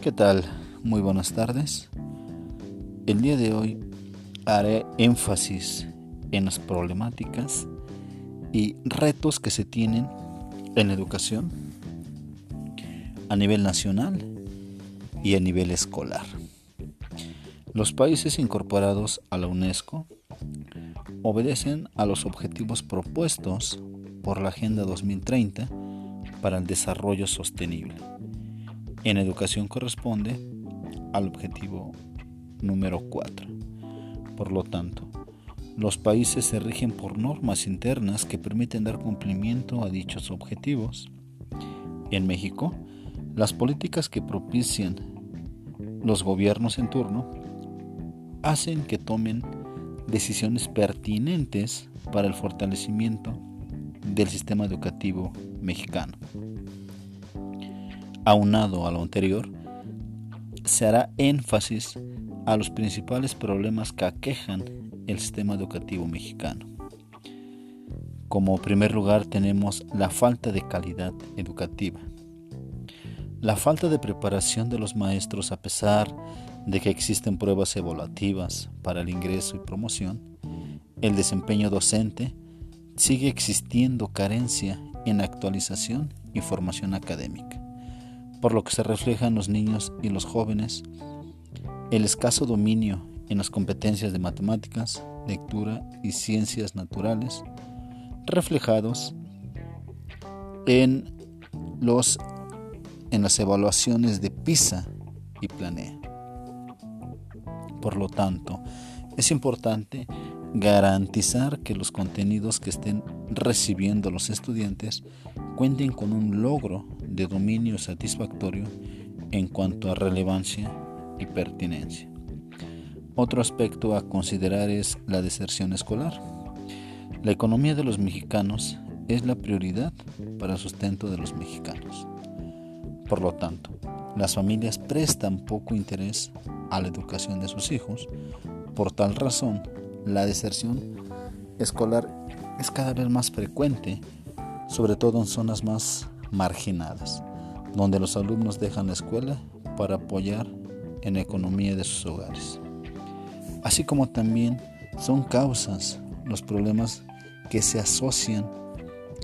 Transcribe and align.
¿Qué 0.00 0.12
tal? 0.12 0.44
Muy 0.82 1.02
buenas 1.02 1.34
tardes. 1.34 1.90
El 3.06 3.20
día 3.20 3.36
de 3.36 3.52
hoy 3.52 3.78
haré 4.46 4.86
énfasis 4.96 5.86
en 6.32 6.46
las 6.46 6.58
problemáticas 6.58 7.68
y 8.50 8.76
retos 8.86 9.40
que 9.40 9.50
se 9.50 9.66
tienen 9.66 10.08
en 10.74 10.88
la 10.88 10.94
educación 10.94 11.50
a 13.28 13.36
nivel 13.36 13.62
nacional 13.62 14.24
y 15.22 15.34
a 15.34 15.40
nivel 15.40 15.70
escolar. 15.70 16.24
Los 17.74 17.92
países 17.92 18.38
incorporados 18.38 19.20
a 19.28 19.36
la 19.36 19.48
UNESCO 19.48 20.06
obedecen 21.22 21.90
a 21.94 22.06
los 22.06 22.24
objetivos 22.24 22.82
propuestos 22.82 23.78
por 24.22 24.40
la 24.40 24.48
Agenda 24.48 24.84
2030 24.84 25.68
para 26.40 26.56
el 26.56 26.66
Desarrollo 26.66 27.26
Sostenible 27.26 28.09
en 29.04 29.16
educación 29.16 29.66
corresponde 29.68 30.38
al 31.12 31.28
objetivo 31.28 31.92
número 32.60 33.00
4. 33.08 33.46
Por 34.36 34.52
lo 34.52 34.62
tanto, 34.62 35.08
los 35.76 35.96
países 35.96 36.44
se 36.44 36.60
rigen 36.60 36.92
por 36.92 37.18
normas 37.18 37.66
internas 37.66 38.24
que 38.24 38.38
permiten 38.38 38.84
dar 38.84 38.98
cumplimiento 38.98 39.82
a 39.82 39.88
dichos 39.88 40.30
objetivos. 40.30 41.10
En 42.10 42.26
México, 42.26 42.74
las 43.34 43.52
políticas 43.52 44.08
que 44.08 44.20
propician 44.20 44.96
los 46.04 46.22
gobiernos 46.22 46.78
en 46.78 46.90
turno 46.90 47.30
hacen 48.42 48.82
que 48.82 48.98
tomen 48.98 49.42
decisiones 50.06 50.68
pertinentes 50.68 51.88
para 52.12 52.26
el 52.26 52.34
fortalecimiento 52.34 53.32
del 54.04 54.28
sistema 54.28 54.64
educativo 54.64 55.32
mexicano. 55.60 56.14
Aunado 58.30 58.86
a 58.86 58.92
lo 58.92 59.02
anterior, 59.02 59.48
se 60.64 60.86
hará 60.86 61.10
énfasis 61.16 61.98
a 62.46 62.56
los 62.56 62.70
principales 62.70 63.34
problemas 63.34 63.92
que 63.92 64.04
aquejan 64.04 64.62
el 65.08 65.18
sistema 65.18 65.54
educativo 65.54 66.06
mexicano. 66.06 66.64
Como 68.28 68.56
primer 68.58 68.92
lugar 68.94 69.26
tenemos 69.26 69.84
la 69.92 70.10
falta 70.10 70.52
de 70.52 70.62
calidad 70.62 71.12
educativa. 71.36 71.98
La 73.40 73.56
falta 73.56 73.88
de 73.88 73.98
preparación 73.98 74.68
de 74.68 74.78
los 74.78 74.94
maestros 74.94 75.50
a 75.50 75.60
pesar 75.60 76.14
de 76.68 76.78
que 76.78 76.90
existen 76.90 77.36
pruebas 77.36 77.74
evaluativas 77.74 78.70
para 78.82 79.00
el 79.00 79.08
ingreso 79.08 79.56
y 79.56 79.66
promoción, 79.66 80.38
el 81.02 81.16
desempeño 81.16 81.68
docente 81.68 82.32
sigue 82.94 83.26
existiendo 83.26 84.06
carencia 84.06 84.80
en 85.04 85.20
actualización 85.20 86.14
y 86.32 86.42
formación 86.42 86.94
académica 86.94 87.59
por 88.40 88.52
lo 88.54 88.64
que 88.64 88.72
se 88.72 88.82
refleja 88.82 89.26
en 89.26 89.34
los 89.34 89.48
niños 89.48 89.92
y 90.02 90.08
los 90.08 90.24
jóvenes 90.24 90.82
el 91.90 92.04
escaso 92.04 92.46
dominio 92.46 93.04
en 93.28 93.38
las 93.38 93.50
competencias 93.50 94.12
de 94.12 94.18
matemáticas, 94.18 95.04
lectura 95.26 95.82
y 96.02 96.12
ciencias 96.12 96.74
naturales, 96.74 97.42
reflejados 98.26 99.14
en, 100.66 101.16
los, 101.80 102.18
en 103.10 103.22
las 103.22 103.38
evaluaciones 103.38 104.20
de 104.20 104.30
PISA 104.30 104.86
y 105.40 105.48
Planea. 105.48 105.98
Por 107.80 107.96
lo 107.96 108.08
tanto, 108.08 108.60
es 109.16 109.30
importante 109.30 110.06
garantizar 110.54 111.60
que 111.60 111.74
los 111.74 111.92
contenidos 111.92 112.60
que 112.60 112.70
estén 112.70 113.02
recibiendo 113.30 114.10
los 114.10 114.30
estudiantes 114.30 115.04
cuenten 115.56 115.92
con 115.92 116.12
un 116.12 116.42
logro 116.42 116.86
de 117.10 117.26
dominio 117.26 117.76
satisfactorio 117.76 118.64
en 119.32 119.48
cuanto 119.48 119.90
a 119.90 119.94
relevancia 119.94 120.70
y 121.18 121.26
pertinencia. 121.26 122.08
Otro 123.16 123.40
aspecto 123.42 123.94
a 123.94 124.08
considerar 124.08 124.70
es 124.70 124.96
la 125.06 125.20
deserción 125.20 125.72
escolar. 125.72 126.18
La 127.22 127.32
economía 127.32 127.74
de 127.74 127.84
los 127.84 127.98
mexicanos 127.98 128.78
es 129.08 129.26
la 129.26 129.34
prioridad 129.34 129.92
para 130.38 130.54
el 130.54 130.58
sustento 130.58 131.10
de 131.10 131.18
los 131.18 131.34
mexicanos. 131.34 132.06
Por 133.08 133.20
lo 133.20 133.34
tanto, 133.34 133.78
las 134.16 134.34
familias 134.36 134.78
prestan 134.78 135.40
poco 135.40 135.74
interés 135.74 136.32
a 136.70 136.80
la 136.80 136.88
educación 136.88 137.40
de 137.40 137.48
sus 137.48 137.72
hijos. 137.72 138.08
Por 138.74 138.92
tal 138.92 139.16
razón, 139.16 139.62
la 140.06 140.24
deserción 140.24 140.96
escolar 141.58 142.08
es 142.58 142.70
cada 142.70 142.94
vez 142.94 143.08
más 143.10 143.30
frecuente, 143.30 144.00
sobre 144.68 144.96
todo 144.96 145.18
en 145.18 145.26
zonas 145.26 145.64
más 145.64 146.08
marginadas, 146.30 147.22
donde 147.74 148.00
los 148.00 148.16
alumnos 148.16 148.58
dejan 148.58 148.88
la 148.88 148.94
escuela 148.94 149.40
para 149.76 149.96
apoyar 149.96 150.46
en 151.02 151.14
la 151.14 151.20
economía 151.20 151.76
de 151.76 151.84
sus 151.84 152.06
hogares. 152.06 152.60
Así 153.62 153.84
como 153.84 154.08
también 154.08 154.60
son 154.98 155.22
causas 155.22 156.00
los 156.24 156.42
problemas 156.42 157.02
que 157.50 157.62
se 157.62 157.78
asocian 157.78 158.46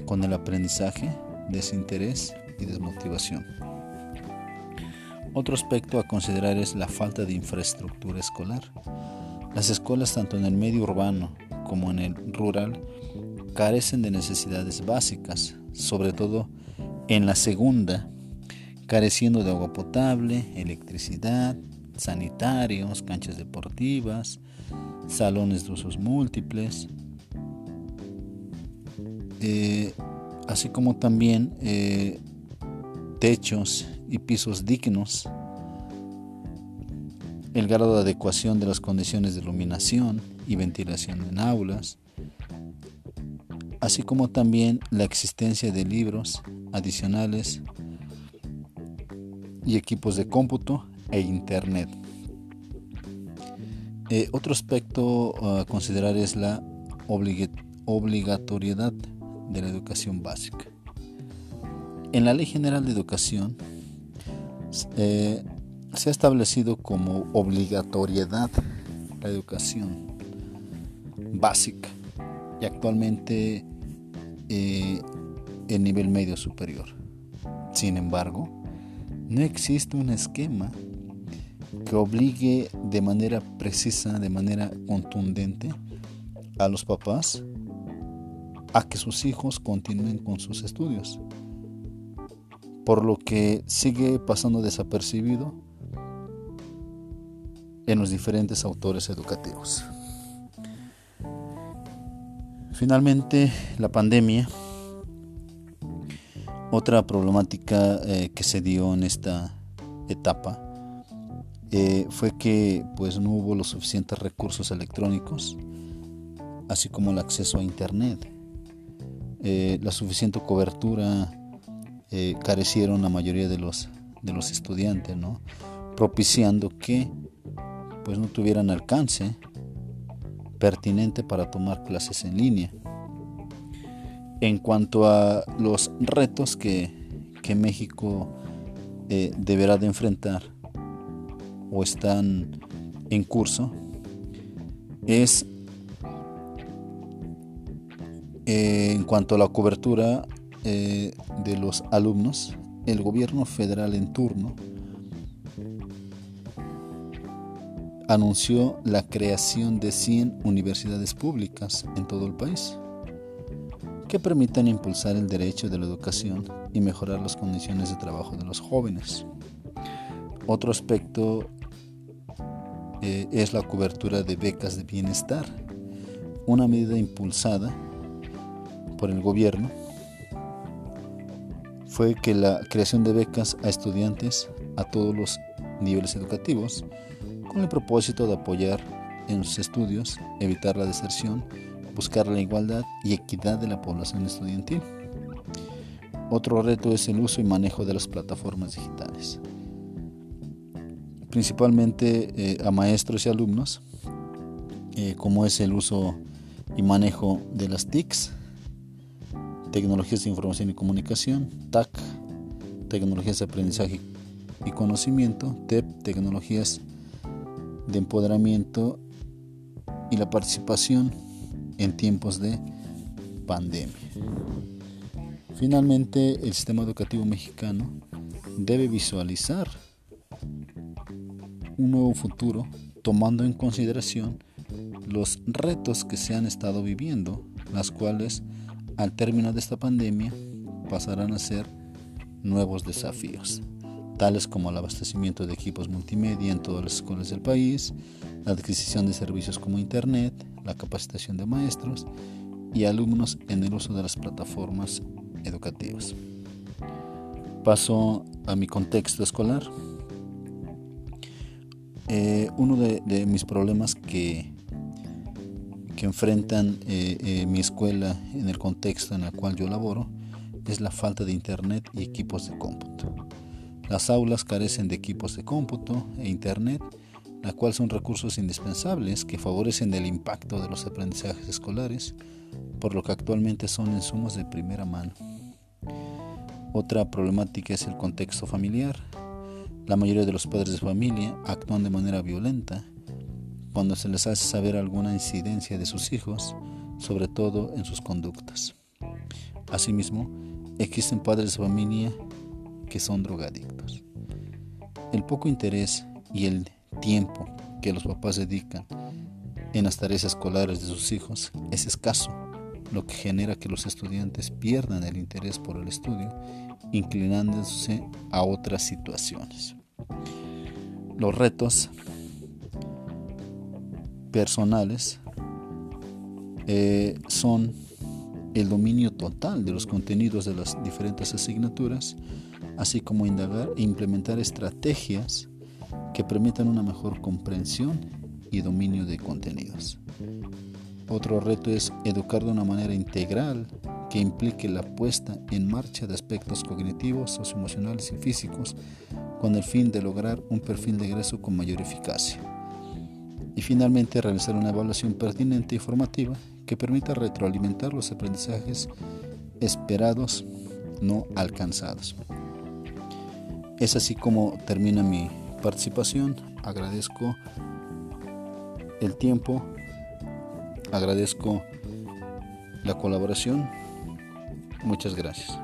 con 0.04 0.22
el 0.24 0.32
aprendizaje, 0.32 1.10
desinterés 1.48 2.34
y 2.58 2.64
desmotivación. 2.64 3.46
Otro 5.34 5.54
aspecto 5.54 5.98
a 5.98 6.06
considerar 6.06 6.56
es 6.56 6.74
la 6.74 6.88
falta 6.88 7.24
de 7.24 7.34
infraestructura 7.34 8.20
escolar. 8.20 8.62
Las 9.54 9.70
escuelas 9.70 10.14
tanto 10.14 10.36
en 10.36 10.46
el 10.46 10.56
medio 10.56 10.82
urbano 10.82 11.30
como 11.66 11.90
en 11.90 11.98
el 11.98 12.32
rural 12.32 12.82
carecen 13.54 14.02
de 14.02 14.10
necesidades 14.10 14.84
básicas, 14.84 15.56
sobre 15.72 16.12
todo 16.12 16.48
en 17.08 17.26
la 17.26 17.34
segunda, 17.34 18.08
careciendo 18.86 19.44
de 19.44 19.50
agua 19.50 19.72
potable, 19.72 20.44
electricidad, 20.56 21.56
sanitarios, 21.96 23.02
canchas 23.02 23.36
deportivas, 23.36 24.40
salones 25.08 25.66
de 25.66 25.72
usos 25.72 25.98
múltiples, 25.98 26.88
eh, 29.40 29.92
así 30.48 30.68
como 30.68 30.96
también 30.96 31.54
eh, 31.60 32.20
techos 33.20 33.86
y 34.08 34.18
pisos 34.18 34.64
dignos, 34.64 35.28
el 37.54 37.68
grado 37.68 37.94
de 37.94 38.02
adecuación 38.02 38.60
de 38.60 38.66
las 38.66 38.80
condiciones 38.80 39.34
de 39.34 39.40
iluminación 39.40 40.20
y 40.46 40.56
ventilación 40.56 41.24
en 41.24 41.38
aulas, 41.38 41.98
así 43.86 44.02
como 44.02 44.26
también 44.28 44.80
la 44.90 45.04
existencia 45.04 45.70
de 45.70 45.84
libros 45.84 46.42
adicionales 46.72 47.62
y 49.64 49.76
equipos 49.76 50.16
de 50.16 50.26
cómputo 50.26 50.84
e 51.12 51.20
internet. 51.20 51.88
Eh, 54.10 54.28
otro 54.32 54.52
aspecto 54.52 55.60
a 55.60 55.64
considerar 55.66 56.16
es 56.16 56.34
la 56.34 56.64
obligatoriedad 57.06 58.92
de 59.50 59.62
la 59.62 59.68
educación 59.68 60.20
básica. 60.20 60.66
En 62.12 62.24
la 62.24 62.34
Ley 62.34 62.46
General 62.46 62.84
de 62.84 62.90
Educación 62.90 63.56
eh, 64.96 65.44
se 65.94 66.08
ha 66.08 66.12
establecido 66.12 66.76
como 66.76 67.28
obligatoriedad 67.34 68.50
la 69.22 69.28
educación 69.28 70.18
básica 71.34 71.88
y 72.60 72.64
actualmente 72.64 73.64
eh, 74.48 75.00
el 75.68 75.82
nivel 75.82 76.08
medio 76.08 76.36
superior. 76.36 76.88
Sin 77.72 77.96
embargo, 77.96 78.48
no 79.28 79.42
existe 79.42 79.96
un 79.96 80.10
esquema 80.10 80.70
que 81.84 81.96
obligue 81.96 82.68
de 82.90 83.00
manera 83.00 83.40
precisa, 83.58 84.18
de 84.18 84.30
manera 84.30 84.70
contundente 84.86 85.70
a 86.58 86.68
los 86.68 86.84
papás 86.84 87.42
a 88.72 88.82
que 88.82 88.98
sus 88.98 89.24
hijos 89.24 89.58
continúen 89.58 90.18
con 90.18 90.38
sus 90.38 90.62
estudios. 90.62 91.20
Por 92.84 93.04
lo 93.04 93.16
que 93.16 93.64
sigue 93.66 94.18
pasando 94.18 94.62
desapercibido 94.62 95.54
en 97.86 97.98
los 97.98 98.10
diferentes 98.10 98.64
autores 98.64 99.08
educativos. 99.10 99.84
Finalmente, 102.76 103.50
la 103.78 103.88
pandemia, 103.88 104.46
otra 106.70 107.06
problemática 107.06 107.98
eh, 108.04 108.28
que 108.34 108.42
se 108.42 108.60
dio 108.60 108.92
en 108.92 109.02
esta 109.02 109.58
etapa 110.10 110.60
eh, 111.70 112.06
fue 112.10 112.36
que 112.36 112.84
pues 112.94 113.18
no 113.18 113.30
hubo 113.30 113.54
los 113.54 113.68
suficientes 113.68 114.18
recursos 114.18 114.70
electrónicos, 114.72 115.56
así 116.68 116.90
como 116.90 117.12
el 117.12 117.18
acceso 117.18 117.58
a 117.58 117.62
internet, 117.62 118.30
eh, 119.42 119.78
la 119.80 119.90
suficiente 119.90 120.38
cobertura 120.40 121.32
carecieron 122.44 123.00
la 123.00 123.08
mayoría 123.08 123.48
de 123.48 123.58
los 123.58 123.88
de 124.22 124.32
los 124.34 124.50
estudiantes, 124.50 125.16
¿no? 125.16 125.40
propiciando 125.96 126.68
que 126.78 127.10
pues 128.04 128.18
no 128.18 128.26
tuvieran 128.26 128.68
alcance 128.68 129.34
pertinente 130.58 131.22
para 131.22 131.50
tomar 131.50 131.84
clases 131.84 132.24
en 132.24 132.36
línea. 132.36 132.72
En 134.40 134.58
cuanto 134.58 135.06
a 135.06 135.44
los 135.58 135.90
retos 136.00 136.56
que, 136.56 136.94
México 137.54 138.28
eh, 139.08 139.30
deberá 139.38 139.78
de 139.78 139.86
enfrentar 139.86 140.42
o 141.70 141.84
están 141.84 142.58
en 143.08 143.22
curso 143.22 143.70
es 145.06 145.46
eh, 148.46 148.92
en 148.96 149.04
cuanto 149.04 149.36
a 149.36 149.38
la 149.38 149.46
cobertura 149.46 150.26
eh, 150.64 151.12
de 151.44 151.56
los 151.56 151.84
alumnos, 151.92 152.56
el 152.86 153.02
gobierno 153.02 153.44
federal 153.44 153.94
en 153.94 154.12
turno 154.12 154.56
anunció 158.08 158.78
la 158.84 159.02
creación 159.02 159.80
de 159.80 159.92
100 159.92 160.40
universidades 160.44 161.14
públicas 161.14 161.84
en 161.96 162.06
todo 162.06 162.26
el 162.26 162.34
país 162.34 162.78
que 164.08 164.20
permitan 164.20 164.68
impulsar 164.68 165.16
el 165.16 165.26
derecho 165.26 165.68
de 165.68 165.78
la 165.78 165.86
educación 165.86 166.44
y 166.72 166.80
mejorar 166.80 167.20
las 167.20 167.36
condiciones 167.36 167.90
de 167.90 167.96
trabajo 167.96 168.36
de 168.36 168.44
los 168.44 168.60
jóvenes. 168.60 169.26
Otro 170.46 170.70
aspecto 170.70 171.50
eh, 173.02 173.26
es 173.32 173.52
la 173.52 173.62
cobertura 173.62 174.22
de 174.22 174.36
becas 174.36 174.76
de 174.76 174.84
bienestar, 174.84 175.44
una 176.46 176.68
medida 176.68 176.96
impulsada 176.96 177.74
por 178.98 179.10
el 179.10 179.20
gobierno 179.20 179.68
fue 181.88 182.14
que 182.14 182.34
la 182.34 182.60
creación 182.68 183.04
de 183.04 183.12
becas 183.12 183.56
a 183.62 183.68
estudiantes 183.68 184.48
a 184.76 184.84
todos 184.84 185.16
los 185.16 185.40
niveles 185.80 186.14
educativos 186.14 186.84
con 187.56 187.62
el 187.62 187.70
propósito 187.70 188.26
de 188.26 188.34
apoyar 188.34 188.78
en 189.28 189.42
sus 189.42 189.60
estudios, 189.60 190.20
evitar 190.40 190.76
la 190.76 190.84
deserción, 190.84 191.42
buscar 191.94 192.26
la 192.26 192.38
igualdad 192.38 192.82
y 193.02 193.14
equidad 193.14 193.56
de 193.58 193.66
la 193.66 193.80
población 193.80 194.26
estudiantil. 194.26 194.82
Otro 196.28 196.60
reto 196.60 196.92
es 196.92 197.08
el 197.08 197.18
uso 197.18 197.40
y 197.40 197.44
manejo 197.44 197.86
de 197.86 197.94
las 197.94 198.08
plataformas 198.08 198.74
digitales, 198.74 199.40
principalmente 201.30 202.28
eh, 202.36 202.58
a 202.62 202.70
maestros 202.70 203.24
y 203.24 203.30
alumnos, 203.30 203.80
eh, 204.94 205.14
como 205.16 205.46
es 205.46 205.58
el 205.60 205.72
uso 205.72 206.14
y 206.76 206.82
manejo 206.82 207.40
de 207.54 207.70
las 207.70 207.86
TICs, 207.86 208.32
tecnologías 209.72 210.24
de 210.24 210.28
información 210.28 210.68
y 210.68 210.74
comunicación, 210.74 211.48
TAC, 211.70 211.88
tecnologías 212.90 213.38
de 213.38 213.46
aprendizaje 213.46 213.98
y 214.66 214.72
conocimiento, 214.72 215.56
TEP, 215.68 216.02
tecnologías 216.02 216.82
de 217.86 217.98
empoderamiento 217.98 218.98
y 220.10 220.16
la 220.16 220.30
participación 220.30 221.12
en 221.78 221.96
tiempos 221.96 222.40
de 222.40 222.58
pandemia. 223.46 223.94
Finalmente, 225.54 226.34
el 226.34 226.52
sistema 226.52 226.82
educativo 226.82 227.24
mexicano 227.24 227.90
debe 228.58 228.88
visualizar 228.88 229.68
un 231.78 231.90
nuevo 231.90 232.14
futuro 232.14 232.66
tomando 233.02 233.44
en 233.44 233.52
consideración 233.52 234.38
los 235.06 235.40
retos 235.46 236.04
que 236.04 236.16
se 236.16 236.34
han 236.34 236.46
estado 236.46 236.82
viviendo, 236.82 237.44
las 237.72 237.90
cuales 237.90 238.42
al 238.96 239.12
término 239.12 239.52
de 239.52 239.60
esta 239.60 239.76
pandemia 239.76 240.32
pasarán 240.88 241.32
a 241.32 241.38
ser 241.38 241.66
nuevos 242.42 242.84
desafíos, 242.84 243.62
tales 244.16 244.48
como 244.48 244.70
el 244.70 244.76
abastecimiento 244.76 245.46
de 245.46 245.52
equipos 245.52 245.88
multimedia 245.88 246.52
en 246.52 246.60
todas 246.60 246.84
las 246.84 246.94
escuelas 246.94 247.30
del 247.30 247.40
país, 247.40 247.92
la 248.44 248.52
adquisición 248.52 249.06
de 249.06 249.12
servicios 249.12 249.58
como 249.58 249.78
Internet, 249.78 250.32
la 250.64 250.74
capacitación 250.74 251.36
de 251.36 251.46
maestros 251.46 252.06
y 252.74 252.84
alumnos 252.84 253.38
en 253.48 253.62
el 253.64 253.72
uso 253.72 253.94
de 253.94 254.02
las 254.02 254.16
plataformas 254.16 255.02
educativas. 255.44 256.14
Paso 257.64 258.24
a 258.46 258.54
mi 258.56 258.66
contexto 258.66 259.22
escolar. 259.22 259.62
Eh, 262.08 262.48
uno 262.56 262.76
de, 262.76 263.26
mis 263.26 263.44
problemas 263.44 263.94
que, 263.96 264.52
que 265.96 266.06
enfrentan 266.06 266.78
eh, 266.86 267.18
eh, 267.20 267.46
mi 267.46 267.58
escuela 267.58 268.16
en 268.34 268.48
el 268.48 268.58
contexto 268.58 269.14
en 269.16 269.24
el 269.24 269.32
cual 269.32 269.56
yo 269.56 269.66
laboro 269.66 270.08
es 270.66 270.80
la 270.80 270.90
falta 270.90 271.24
de 271.24 271.32
internet 271.32 271.88
y 271.94 272.02
equipos 272.02 272.48
de 272.48 272.58
cómputo. 272.58 273.26
Las 273.88 274.10
aulas 274.10 274.44
carecen 274.44 274.88
de 274.88 274.96
equipos 274.96 275.36
de 275.36 275.44
cómputo 275.44 276.06
e 276.18 276.28
internet, 276.28 276.82
la 277.42 277.52
cual 277.52 277.72
son 277.72 277.88
recursos 277.88 278.38
indispensables 278.38 279.24
que 279.24 279.38
favorecen 279.38 279.94
el 279.94 280.06
impacto 280.06 280.60
de 280.60 280.68
los 280.68 280.86
aprendizajes 280.86 281.48
escolares, 281.48 282.14
por 282.80 282.94
lo 282.94 283.02
que 283.04 283.12
actualmente 283.12 283.68
son 283.68 283.92
insumos 283.92 284.34
de 284.34 284.44
primera 284.44 284.84
mano. 284.84 285.12
Otra 286.72 287.10
problemática 287.10 287.74
es 287.74 287.86
el 287.86 287.96
contexto 287.96 288.46
familiar. 288.46 288.96
La 289.86 289.96
mayoría 289.96 290.26
de 290.26 290.32
los 290.32 290.48
padres 290.48 290.72
de 290.72 290.78
familia 290.78 291.36
actúan 291.46 291.84
de 291.84 291.90
manera 291.90 292.22
violenta 292.22 292.84
cuando 293.72 293.94
se 293.94 294.08
les 294.08 294.26
hace 294.26 294.44
saber 294.44 294.76
alguna 294.76 295.12
incidencia 295.12 295.78
de 295.78 295.86
sus 295.86 296.12
hijos, 296.12 296.56
sobre 296.98 297.28
todo 297.28 297.72
en 297.76 297.84
sus 297.84 298.00
conductas. 298.00 298.74
Asimismo, 299.70 300.28
existen 300.78 301.20
padres 301.20 301.52
de 301.52 301.64
familia 301.64 302.12
que 302.86 303.00
son 303.00 303.22
drogadictos. 303.22 304.02
El 305.12 305.24
poco 305.24 305.48
interés 305.48 306.04
y 306.32 306.46
el 306.46 306.70
tiempo 307.00 307.46
que 307.82 307.92
los 307.92 308.04
papás 308.04 308.36
dedican 308.36 308.86
en 309.72 309.84
las 309.84 309.96
tareas 309.96 310.24
escolares 310.24 310.80
de 310.80 310.86
sus 310.86 311.12
hijos 311.12 311.52
es 311.70 311.86
escaso, 311.86 312.30
lo 312.92 313.06
que 313.06 313.14
genera 313.14 313.56
que 313.56 313.68
los 313.68 313.86
estudiantes 313.86 314.50
pierdan 314.50 315.04
el 315.04 315.16
interés 315.16 315.58
por 315.58 315.76
el 315.76 315.88
estudio 315.88 316.30
inclinándose 316.92 318.02
a 318.30 318.42
otras 318.42 318.82
situaciones. 318.82 319.76
Los 321.18 321.34
retos 321.34 321.90
personales 324.30 325.18
eh, 326.66 327.18
son 327.28 327.72
el 328.54 328.68
dominio 328.68 329.12
total 329.12 329.64
de 329.64 329.72
los 329.72 329.86
contenidos 329.86 330.44
de 330.44 330.54
las 330.54 330.82
diferentes 330.82 331.34
asignaturas, 331.34 332.16
así 332.78 333.00
como 333.00 333.26
indagar 333.26 333.70
e 333.76 333.82
implementar 333.82 334.38
estrategias 334.38 335.48
que 336.14 336.24
permitan 336.24 336.68
una 336.68 336.82
mejor 336.82 337.20
comprensión 337.20 337.98
y 338.50 338.60
dominio 338.60 339.04
de 339.04 339.18
contenidos. 339.18 339.98
Otro 341.08 341.40
reto 341.40 341.70
es 341.70 341.92
educar 342.04 342.44
de 342.44 342.50
una 342.50 342.64
manera 342.64 342.92
integral 342.92 343.66
que 344.10 344.18
implique 344.18 344.68
la 344.68 344.82
puesta 344.82 345.38
en 345.50 345.68
marcha 345.68 346.06
de 346.06 346.14
aspectos 346.14 346.64
cognitivos, 346.64 347.32
socioemocionales 347.32 348.12
y 348.12 348.16
físicos 348.16 348.76
con 349.40 349.54
el 349.54 349.62
fin 349.62 349.92
de 349.92 350.02
lograr 350.02 350.42
un 350.50 350.60
perfil 350.60 350.98
de 350.98 351.06
egreso 351.06 351.40
con 351.40 351.56
mayor 351.56 351.80
eficacia. 351.80 352.40
Y 353.54 353.62
finalmente 353.62 354.20
realizar 354.20 354.54
una 354.54 354.70
evaluación 354.70 355.14
pertinente 355.14 355.76
y 355.76 355.78
formativa 355.78 356.34
que 356.66 356.76
permita 356.76 357.14
retroalimentar 357.14 357.94
los 357.94 358.10
aprendizajes 358.10 358.88
esperados 359.60 360.44
no 361.00 361.26
alcanzados. 361.36 362.16
Es 363.78 363.96
así 363.96 364.14
como 364.14 364.58
termina 364.66 365.02
mi 365.02 365.30
participación. 365.62 366.36
Agradezco 366.62 367.36
el 369.00 369.16
tiempo, 369.16 369.62
agradezco 370.92 371.62
la 372.84 372.94
colaboración 372.94 373.68
Muchas 374.86 375.16
gracias. 375.16 375.58